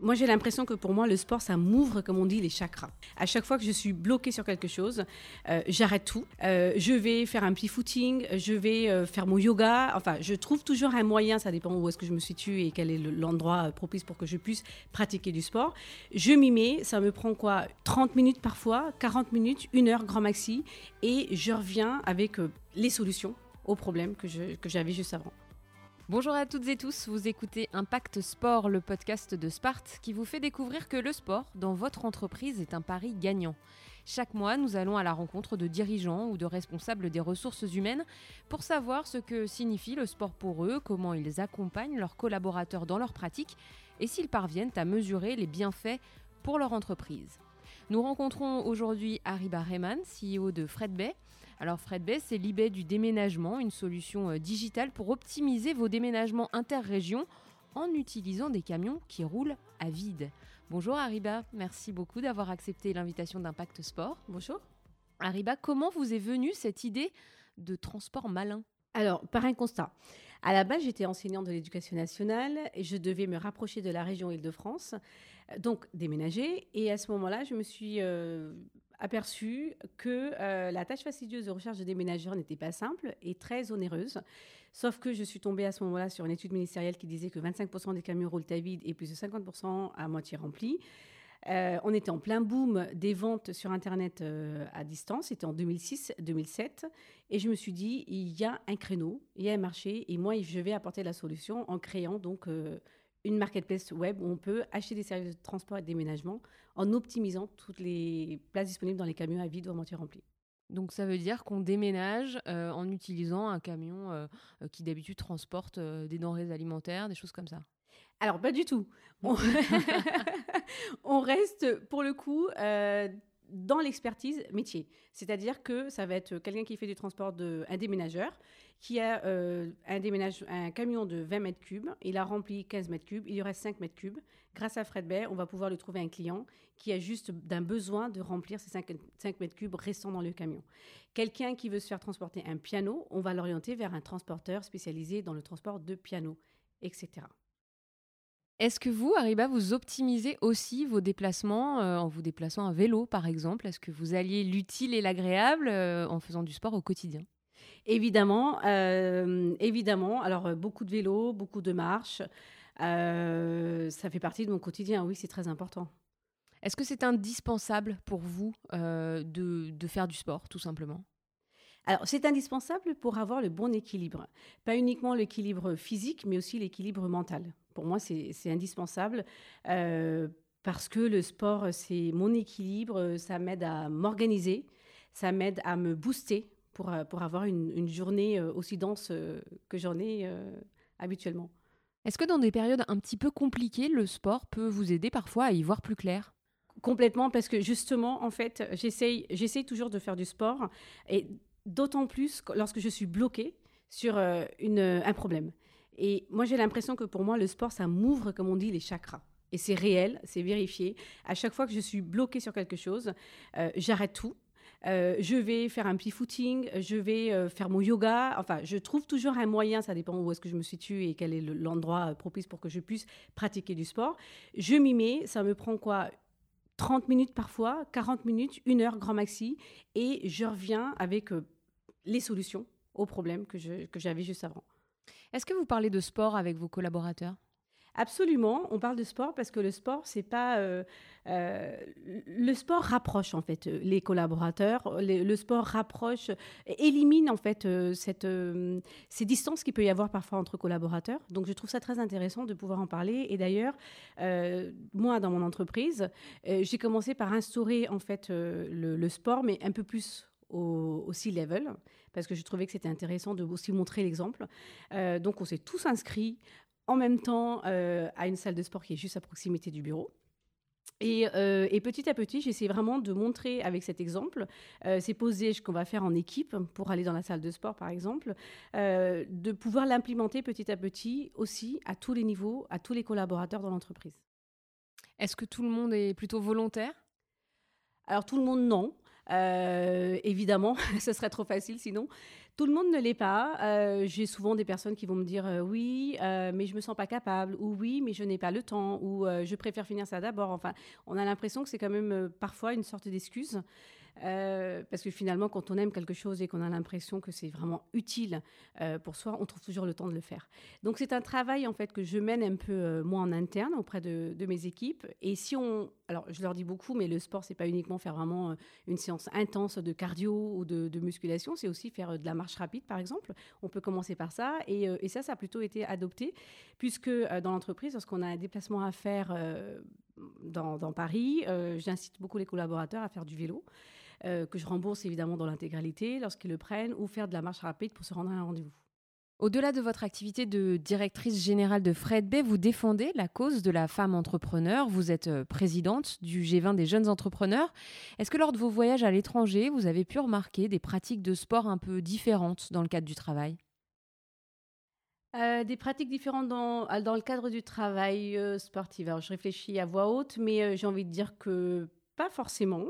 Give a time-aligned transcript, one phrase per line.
[0.00, 2.90] Moi, j'ai l'impression que pour moi, le sport, ça m'ouvre, comme on dit, les chakras.
[3.16, 5.04] À chaque fois que je suis bloquée sur quelque chose,
[5.48, 6.24] euh, j'arrête tout.
[6.42, 9.92] Euh, je vais faire un petit footing, je vais euh, faire mon yoga.
[9.96, 12.70] Enfin, je trouve toujours un moyen, ça dépend où est-ce que je me situe et
[12.70, 15.74] quel est l'endroit propice pour que je puisse pratiquer du sport.
[16.14, 20.20] Je m'y mets, ça me prend quoi 30 minutes parfois, 40 minutes, une heure grand
[20.20, 20.64] maxi,
[21.02, 22.36] et je reviens avec
[22.74, 23.34] les solutions
[23.64, 24.28] aux problèmes que
[24.68, 25.32] j'avais juste avant.
[26.10, 30.26] Bonjour à toutes et tous, vous écoutez Impact Sport, le podcast de Sparte qui vous
[30.26, 33.54] fait découvrir que le sport dans votre entreprise est un pari gagnant.
[34.04, 38.04] Chaque mois, nous allons à la rencontre de dirigeants ou de responsables des ressources humaines
[38.50, 42.98] pour savoir ce que signifie le sport pour eux, comment ils accompagnent leurs collaborateurs dans
[42.98, 43.56] leur pratique
[43.98, 46.00] et s'ils parviennent à mesurer les bienfaits
[46.42, 47.38] pour leur entreprise.
[47.88, 51.14] Nous rencontrons aujourd'hui Ariba Rehman, CEO de Fred Bay.
[51.64, 56.50] Alors Fred Bay, c'est l'eBay du déménagement, une solution euh, digitale pour optimiser vos déménagements
[56.52, 57.26] interrégions
[57.74, 60.28] en utilisant des camions qui roulent à vide.
[60.68, 64.18] Bonjour Ariba, merci beaucoup d'avoir accepté l'invitation d'Impact Sport.
[64.28, 64.60] Bonjour.
[65.20, 67.10] Ariba, comment vous est venue cette idée
[67.56, 68.62] de transport malin?
[68.92, 69.90] Alors, par un constat.
[70.42, 74.04] À la base, j'étais enseignante de l'éducation nationale et je devais me rapprocher de la
[74.04, 74.96] région Île-de-France,
[75.60, 76.68] donc déménager.
[76.74, 78.52] Et à ce moment-là, je me suis euh,
[78.98, 83.72] aperçu que euh, la tâche fastidieuse de recherche de déménageurs n'était pas simple et très
[83.72, 84.20] onéreuse.
[84.72, 87.38] Sauf que je suis tombée à ce moment-là sur une étude ministérielle qui disait que
[87.38, 90.78] 25% des camions roulent à vide et plus de 50% à moitié remplis.
[91.46, 95.26] Euh, on était en plein boom des ventes sur Internet euh, à distance.
[95.26, 96.86] C'était en 2006-2007.
[97.30, 100.10] Et je me suis dit, il y a un créneau, il y a un marché.
[100.12, 102.48] Et moi, je vais apporter la solution en créant donc
[103.24, 106.40] une marketplace web où on peut acheter des services de transport et de déménagement
[106.76, 110.22] en optimisant toutes les places disponibles dans les camions à vide ou à moitié remplis.
[110.70, 114.26] Donc ça veut dire qu'on déménage euh, en utilisant un camion euh,
[114.62, 117.62] euh, qui d'habitude transporte des denrées alimentaires, des choses comme ça.
[118.20, 118.86] Alors pas du tout.
[119.22, 119.36] On,
[121.04, 122.48] on reste pour le coup
[123.50, 124.88] dans l'expertise métier.
[125.12, 128.32] C'est-à-dire que ça va être quelqu'un qui fait du transport de un déménageur
[128.80, 132.88] qui a euh, un, déménage, un camion de 20 mètres cubes, il a rempli 15
[132.88, 134.18] mètres cubes, il y reste 5 mètres cubes.
[134.54, 136.46] Grâce à Fred on va pouvoir lui trouver un client
[136.76, 138.86] qui a juste d'un besoin de remplir ces 5,
[139.18, 140.62] 5 mètres cubes restants dans le camion.
[141.12, 145.22] Quelqu'un qui veut se faire transporter un piano, on va l'orienter vers un transporteur spécialisé
[145.22, 146.36] dans le transport de piano,
[146.82, 147.26] etc.
[148.60, 153.04] Est-ce que vous, Ariba, vous optimisez aussi vos déplacements euh, en vous déplaçant à vélo,
[153.04, 153.66] par exemple?
[153.66, 157.24] Est-ce que vous alliez l'utile et l'agréable euh, en faisant du sport au quotidien?
[157.86, 160.22] Évidemment, euh, évidemment.
[160.22, 162.22] Alors, beaucoup de vélo, beaucoup de marches.
[162.78, 165.88] ça fait partie de mon quotidien, oui, c'est très important.
[166.62, 171.04] Est-ce que c'est indispensable pour vous de faire du sport, tout simplement?
[171.86, 174.26] Alors, c'est indispensable pour avoir le bon équilibre.
[174.64, 177.52] Pas uniquement l'équilibre physique, mais aussi l'équilibre mental.
[177.74, 179.24] Pour moi, c'est indispensable
[179.68, 180.28] euh,
[180.62, 184.66] parce que le sport, c'est mon équilibre, ça m'aide à m'organiser,
[185.12, 189.12] ça m'aide à me booster pour, euh, pour avoir une, journée euh, aussi dense
[189.68, 190.30] que j'en ai
[190.98, 191.50] habituellement.
[192.04, 195.46] Est-ce que dans des périodes un petit peu compliquées, le sport peut vous aider parfois
[195.46, 196.34] à y voir plus clair?
[196.82, 200.68] Complètement, parce que justement, en fait, j'essaye toujours de faire du sport,
[201.08, 201.28] et
[201.64, 203.56] d'autant plus lorsque je suis bloquée
[203.88, 204.18] sur
[204.58, 205.52] une, un problème.
[205.96, 208.80] Et moi, j'ai l'impression que pour moi, le sport, ça m'ouvre, comme on dit, les
[208.80, 209.22] chakras.
[209.54, 210.96] Et c'est réel, c'est vérifié.
[211.24, 213.12] À chaque fois que je suis bloquée sur quelque chose,
[213.56, 214.34] euh, j'arrête tout.
[214.86, 218.38] Euh, je vais faire un petit footing, je vais euh, faire mon yoga.
[218.38, 221.14] Enfin, je trouve toujours un moyen, ça dépend où est-ce que je me situe et
[221.14, 224.16] quel est l'endroit propice pour que je puisse pratiquer du sport.
[224.56, 226.10] Je m'y mets, ça me prend quoi?
[226.76, 229.56] 30 minutes parfois, 40 minutes, une heure grand maxi,
[229.94, 231.30] et je reviens avec
[232.04, 233.58] les solutions aux problèmes que
[233.96, 234.64] j'avais juste avant.
[235.32, 237.36] Est-ce que vous parlez de sport avec vos collaborateurs?
[237.96, 240.82] Absolument, on parle de sport parce que le sport, c'est pas euh,
[241.28, 241.76] euh,
[242.26, 244.82] le sport rapproche en fait les collaborateurs.
[245.00, 246.32] le sport rapproche,
[246.66, 248.26] élimine en fait euh, cette,
[249.08, 251.20] ces distances qu'il peut y avoir parfois entre collaborateurs.
[251.30, 253.26] Donc je trouve ça très intéressant de pouvoir en parler.
[253.30, 253.74] Et d'ailleurs,
[254.92, 256.08] moi dans mon entreprise,
[256.44, 261.74] j'ai commencé par instaurer en fait le, sport, mais un peu plus au, C-level
[262.12, 264.46] parce que je trouvais que c'était intéressant de aussi montrer l'exemple.
[264.92, 266.38] Euh, donc on s'est tous inscrits
[266.86, 269.82] en même temps euh, à une salle de sport qui est juste à proximité du
[269.82, 270.14] bureau.
[271.00, 274.46] Et, euh, petit à petit, j'essaie vraiment de montrer avec cet exemple,
[275.00, 277.88] ces posés qu'on va faire en équipe pour aller dans la salle de sport, par
[277.88, 278.34] exemple,
[278.74, 283.60] de pouvoir l'implémenter petit à petit aussi à tous les niveaux, à tous les collaborateurs
[283.60, 284.14] dans l'entreprise.
[285.18, 286.92] Est-ce que tout le monde est plutôt volontaire?
[288.06, 288.94] Alors tout le monde, non.
[289.30, 292.08] Euh, évidemment, ce serait trop facile sinon.
[292.56, 293.56] Tout le monde ne l'est pas.
[293.62, 297.06] Euh, j'ai souvent des personnes qui vont me dire oui, mais je me sens pas
[297.06, 300.50] capable, ou oui, mais je n'ai pas le temps, ou je préfère finir ça d'abord.
[300.50, 300.72] Enfin,
[301.06, 303.62] on a l'impression que c'est quand même parfois une sorte d'excuse.
[304.22, 307.48] Euh, parce que finalement, quand on aime quelque chose et qu'on a l'impression que c'est
[307.48, 308.42] vraiment utile
[308.80, 310.48] euh, pour soi, on trouve toujours le temps de le faire.
[310.82, 313.74] Donc c'est un travail en fait que je mène un peu euh, moi en interne
[313.74, 315.06] auprès de, mes équipes.
[315.22, 318.14] Et si on, alors je leur dis beaucoup, mais le sport c'est pas uniquement faire
[318.14, 318.56] vraiment
[318.86, 322.84] une séance intense de cardio ou de, musculation, c'est aussi faire de la marche rapide
[322.84, 323.32] par exemple.
[323.62, 326.34] On peut commencer par ça et, et ça, ça a plutôt été adopté
[326.78, 329.36] puisque dans l'entreprise, lorsqu'on a un déplacement à faire
[330.42, 331.44] dans, Paris,
[331.78, 333.64] j'incite beaucoup les collaborateurs à faire du vélo.
[334.24, 337.58] Euh, que je rembourse évidemment dans l'intégralité lorsqu'ils le prennent, ou faire de la marche
[337.58, 338.70] rapide pour se rendre à un rendez-vous.
[339.40, 343.70] Au-delà de votre activité de directrice générale de Fred Bay, vous défendez la cause de
[343.72, 344.88] la femme entrepreneur.
[344.88, 347.72] Vous êtes euh, présidente du G20 des jeunes entrepreneurs.
[348.18, 351.34] Est-ce que lors de vos voyages à l'étranger, vous avez pu remarquer des pratiques de
[351.34, 353.56] sport un peu différentes dans le cadre du travail?
[355.34, 359.08] Euh, des pratiques différentes dans, dans, le cadre du travail sportif.
[359.08, 362.84] Alors, je réfléchis à voix haute, mais j'ai envie de dire que pas forcément.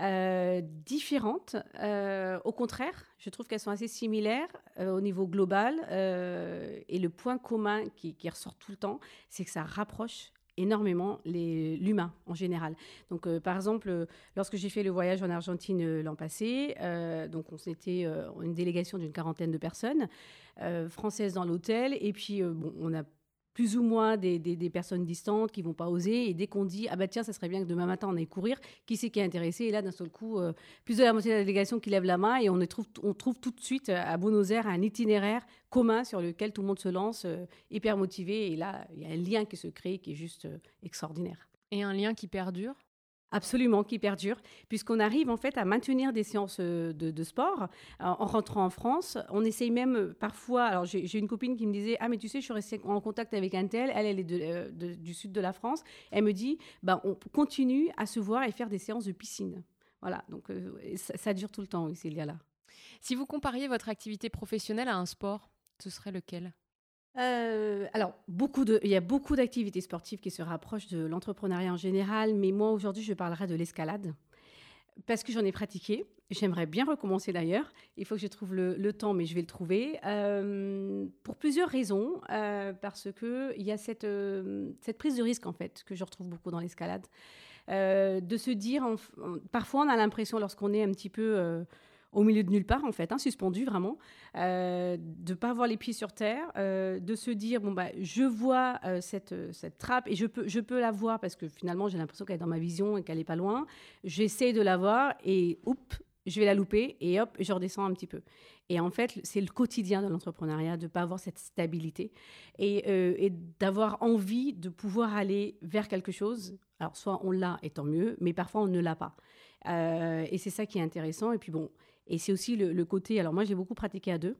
[0.00, 1.54] Euh, différentes.
[1.80, 4.48] Euh, au contraire, je trouve qu'elles sont assez similaires
[4.80, 5.74] euh, au niveau global.
[5.90, 8.98] et le point commun qui, ressort tout le temps,
[9.28, 12.76] c'est que ça rapproche énormément l'humain en général.
[13.10, 14.06] Donc, par exemple,
[14.36, 16.74] lorsque j'ai fait le voyage en Argentine l'an passé,
[17.30, 18.06] donc on était
[18.40, 20.08] une délégation d'une quarantaine de personnes
[20.88, 23.02] françaises dans l'hôtel, et puis bon, on a
[23.54, 26.28] plus ou moins des, personnes distantes qui vont pas oser.
[26.28, 28.26] Et dès qu'on dit, ah bah tiens, ça serait bien que demain matin on aille
[28.26, 29.64] courir, qui c'est qui est intéressé?
[29.64, 30.52] Et là, d'un seul coup, euh,
[30.84, 33.14] plus de la moitié de la délégation qui lève la main et on, trouve, on
[33.14, 36.66] trouve tout de suite euh, à Buenos Aires un itinéraire commun sur lequel tout le
[36.66, 38.52] monde se lance, euh, hyper motivé.
[38.52, 40.48] Et là, il y a un lien qui se crée qui est juste
[40.82, 41.48] extraordinaire.
[41.70, 42.74] Et un lien qui perdure?
[43.34, 44.36] Absolument, qui perdure,
[44.68, 47.66] puisqu'on arrive en fait à maintenir des séances euh, de, sport
[47.98, 49.18] en rentrant en France.
[49.28, 50.62] On essaye même euh, parfois.
[50.62, 53.00] Alors j'ai une copine qui me disait ah mais tu sais je suis restée en
[53.00, 55.82] contact avec un tel, elle elle est euh, du sud de la France.
[56.12, 59.64] Elle me dit bah on continue à se voir et faire des séances de piscine.
[60.00, 60.46] Voilà donc
[60.94, 62.38] ça, dure tout le temps oui, liens là.
[63.00, 66.52] Si vous compariez votre activité professionnelle à un sport, ce serait lequel?
[67.16, 72.34] Euh, alors, il y a beaucoup d'activités sportives qui se rapprochent de l'entrepreneuriat en général,
[72.34, 74.14] mais moi aujourd'hui, je parlerai de l'escalade
[75.06, 76.06] parce que j'en ai pratiqué.
[76.30, 77.72] J'aimerais bien recommencer d'ailleurs.
[77.96, 79.98] Il faut que je trouve le, temps, mais je vais le trouver.
[80.04, 82.20] Euh, pour plusieurs raisons.
[82.30, 84.06] Euh, parce qu'il y a cette,
[84.80, 87.06] cette prise de risque, en fait, que je retrouve beaucoup dans l'escalade.
[87.68, 88.84] de se dire,
[89.52, 91.64] parfois on a l'impression, lorsqu'on est un petit peu
[92.14, 93.98] au milieu de nulle part, en fait, hein, suspendu vraiment,
[94.36, 97.88] euh, de ne pas avoir les pieds sur terre, euh, de se dire, bon, bah,
[98.00, 101.48] je vois euh, cette, cette trappe et je peux, je peux la voir parce que
[101.48, 103.66] finalement, j'ai l'impression qu'elle est dans ma vision et qu'elle n'est pas loin.
[104.04, 107.92] J'essaie de la voir et, oups, je vais la louper et hop, je redescends un
[107.92, 108.22] petit peu.
[108.70, 112.12] Et en fait, c'est le quotidien de l'entrepreneuriat de ne pas avoir cette stabilité
[112.58, 116.56] et, et d'avoir envie de pouvoir aller vers quelque chose.
[116.80, 119.16] Alors, soit on l'a et tant mieux, mais parfois on ne l'a pas.
[119.66, 121.32] et c'est ça qui est intéressant.
[121.32, 121.70] Et puis bon,
[122.06, 123.18] et c'est aussi le, côté.
[123.20, 124.36] Alors, moi, j'ai beaucoup pratiqué à deux.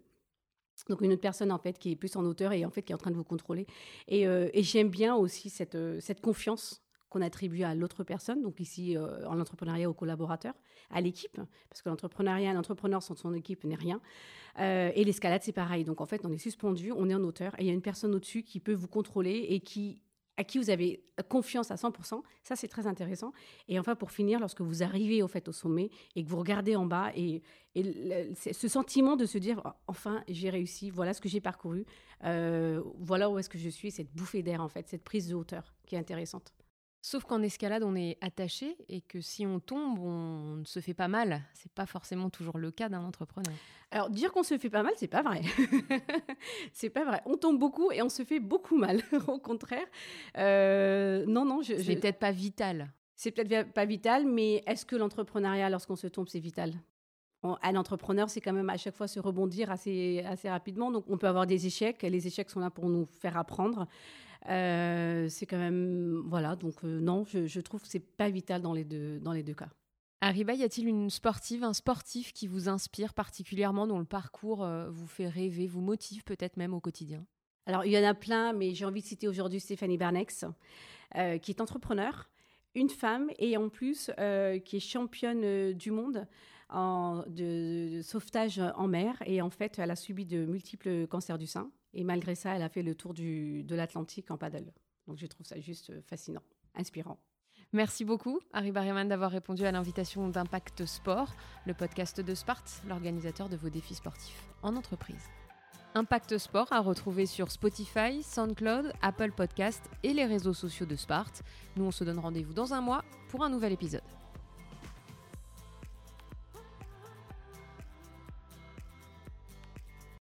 [0.88, 2.90] Donc une autre personne en fait qui est plus en hauteur et en fait qui
[2.90, 3.64] est en train de vous contrôler.
[4.08, 8.58] Et, euh, j'aime bien aussi cette, euh, cette confiance qu'on attribue à l'autre personne, donc
[8.58, 10.54] ici euh, en entrepreneuriat aux collaborateurs,
[10.90, 14.00] à l'équipe, parce que l'entrepreneuriat, un entrepreneur sans son équipe n'est rien.
[14.58, 15.84] et l'escalade, c'est pareil.
[15.84, 17.82] Donc en fait, on est suspendu, on est en hauteur, et il y a une
[17.82, 20.02] personne au-dessus qui peut vous contrôler et qui
[20.36, 22.22] à qui vous avez confiance à 100%.
[22.42, 23.32] Ça, c'est très intéressant.
[23.68, 26.76] Et enfin, pour finir, lorsque vous arrivez au fait au sommet et que vous regardez
[26.76, 27.42] en bas et,
[28.36, 31.84] ce sentiment de se dire enfin j'ai réussi, voilà ce que j'ai parcouru,
[32.22, 35.34] euh, voilà où est-ce que je suis, cette bouffée d'air en fait, cette prise de
[35.34, 36.52] hauteur qui est intéressante.
[37.06, 40.94] Sauf qu'en escalade, on est attaché et que si on tombe, on ne se fait
[40.94, 41.42] pas mal.
[41.52, 43.52] C'est pas forcément toujours le cas d'un entrepreneur.
[43.90, 45.42] Alors dire qu'on se fait pas mal, c'est pas vrai.
[46.72, 47.20] c'est pas vrai.
[47.26, 49.02] On tombe beaucoup et on se fait beaucoup mal.
[49.28, 49.84] Au contraire,
[50.38, 51.76] euh, non, non, je.
[51.76, 52.90] C'est peut-être pas vital.
[53.14, 56.72] C'est peut-être pas vital, mais est-ce que l'entrepreneuriat, lorsqu'on se tombe, c'est vital?
[57.62, 60.90] Un entrepreneur, c'est quand même à chaque fois se rebondir assez, assez rapidement.
[60.90, 62.02] Donc, on peut avoir des échecs.
[62.02, 63.86] Les échecs sont là pour nous faire apprendre.
[64.48, 66.56] Euh, c'est quand même voilà.
[66.56, 69.54] Donc euh, non, je, trouve que c'est pas vital dans les deux dans les deux
[69.54, 69.68] cas.
[70.20, 74.88] Arriba, y a-t-il une sportive, un sportif qui vous inspire particulièrement, dont le parcours euh,
[74.90, 77.24] vous fait rêver, vous motive peut-être même au quotidien?
[77.66, 80.44] Alors il y en a plein, mais j'ai envie de citer aujourd'hui Stéphanie Bernex,
[81.40, 82.28] qui est entrepreneur,
[82.74, 84.10] une femme et en plus
[84.64, 86.26] qui est championne du monde
[86.70, 91.70] de, sauvetage en mer et en fait elle a subi de multiples cancers du sein
[91.94, 94.72] et malgré ça, elle a fait le tour du, de l'Atlantique en paddle.
[95.06, 96.42] Donc je trouve ça juste fascinant,
[96.74, 97.18] inspirant.
[97.72, 101.34] Merci beaucoup, Harry Barryman, d'avoir répondu à l'invitation d'Impact Sport,
[101.66, 105.28] le podcast de Sparte, l'organisateur de vos défis sportifs en entreprise.
[105.96, 111.42] Impact Sport à retrouver sur Spotify, SoundCloud, Apple Podcast et les réseaux sociaux de Sparte.
[111.76, 114.23] Nous, on se donne rendez-vous dans un mois pour un nouvel épisode.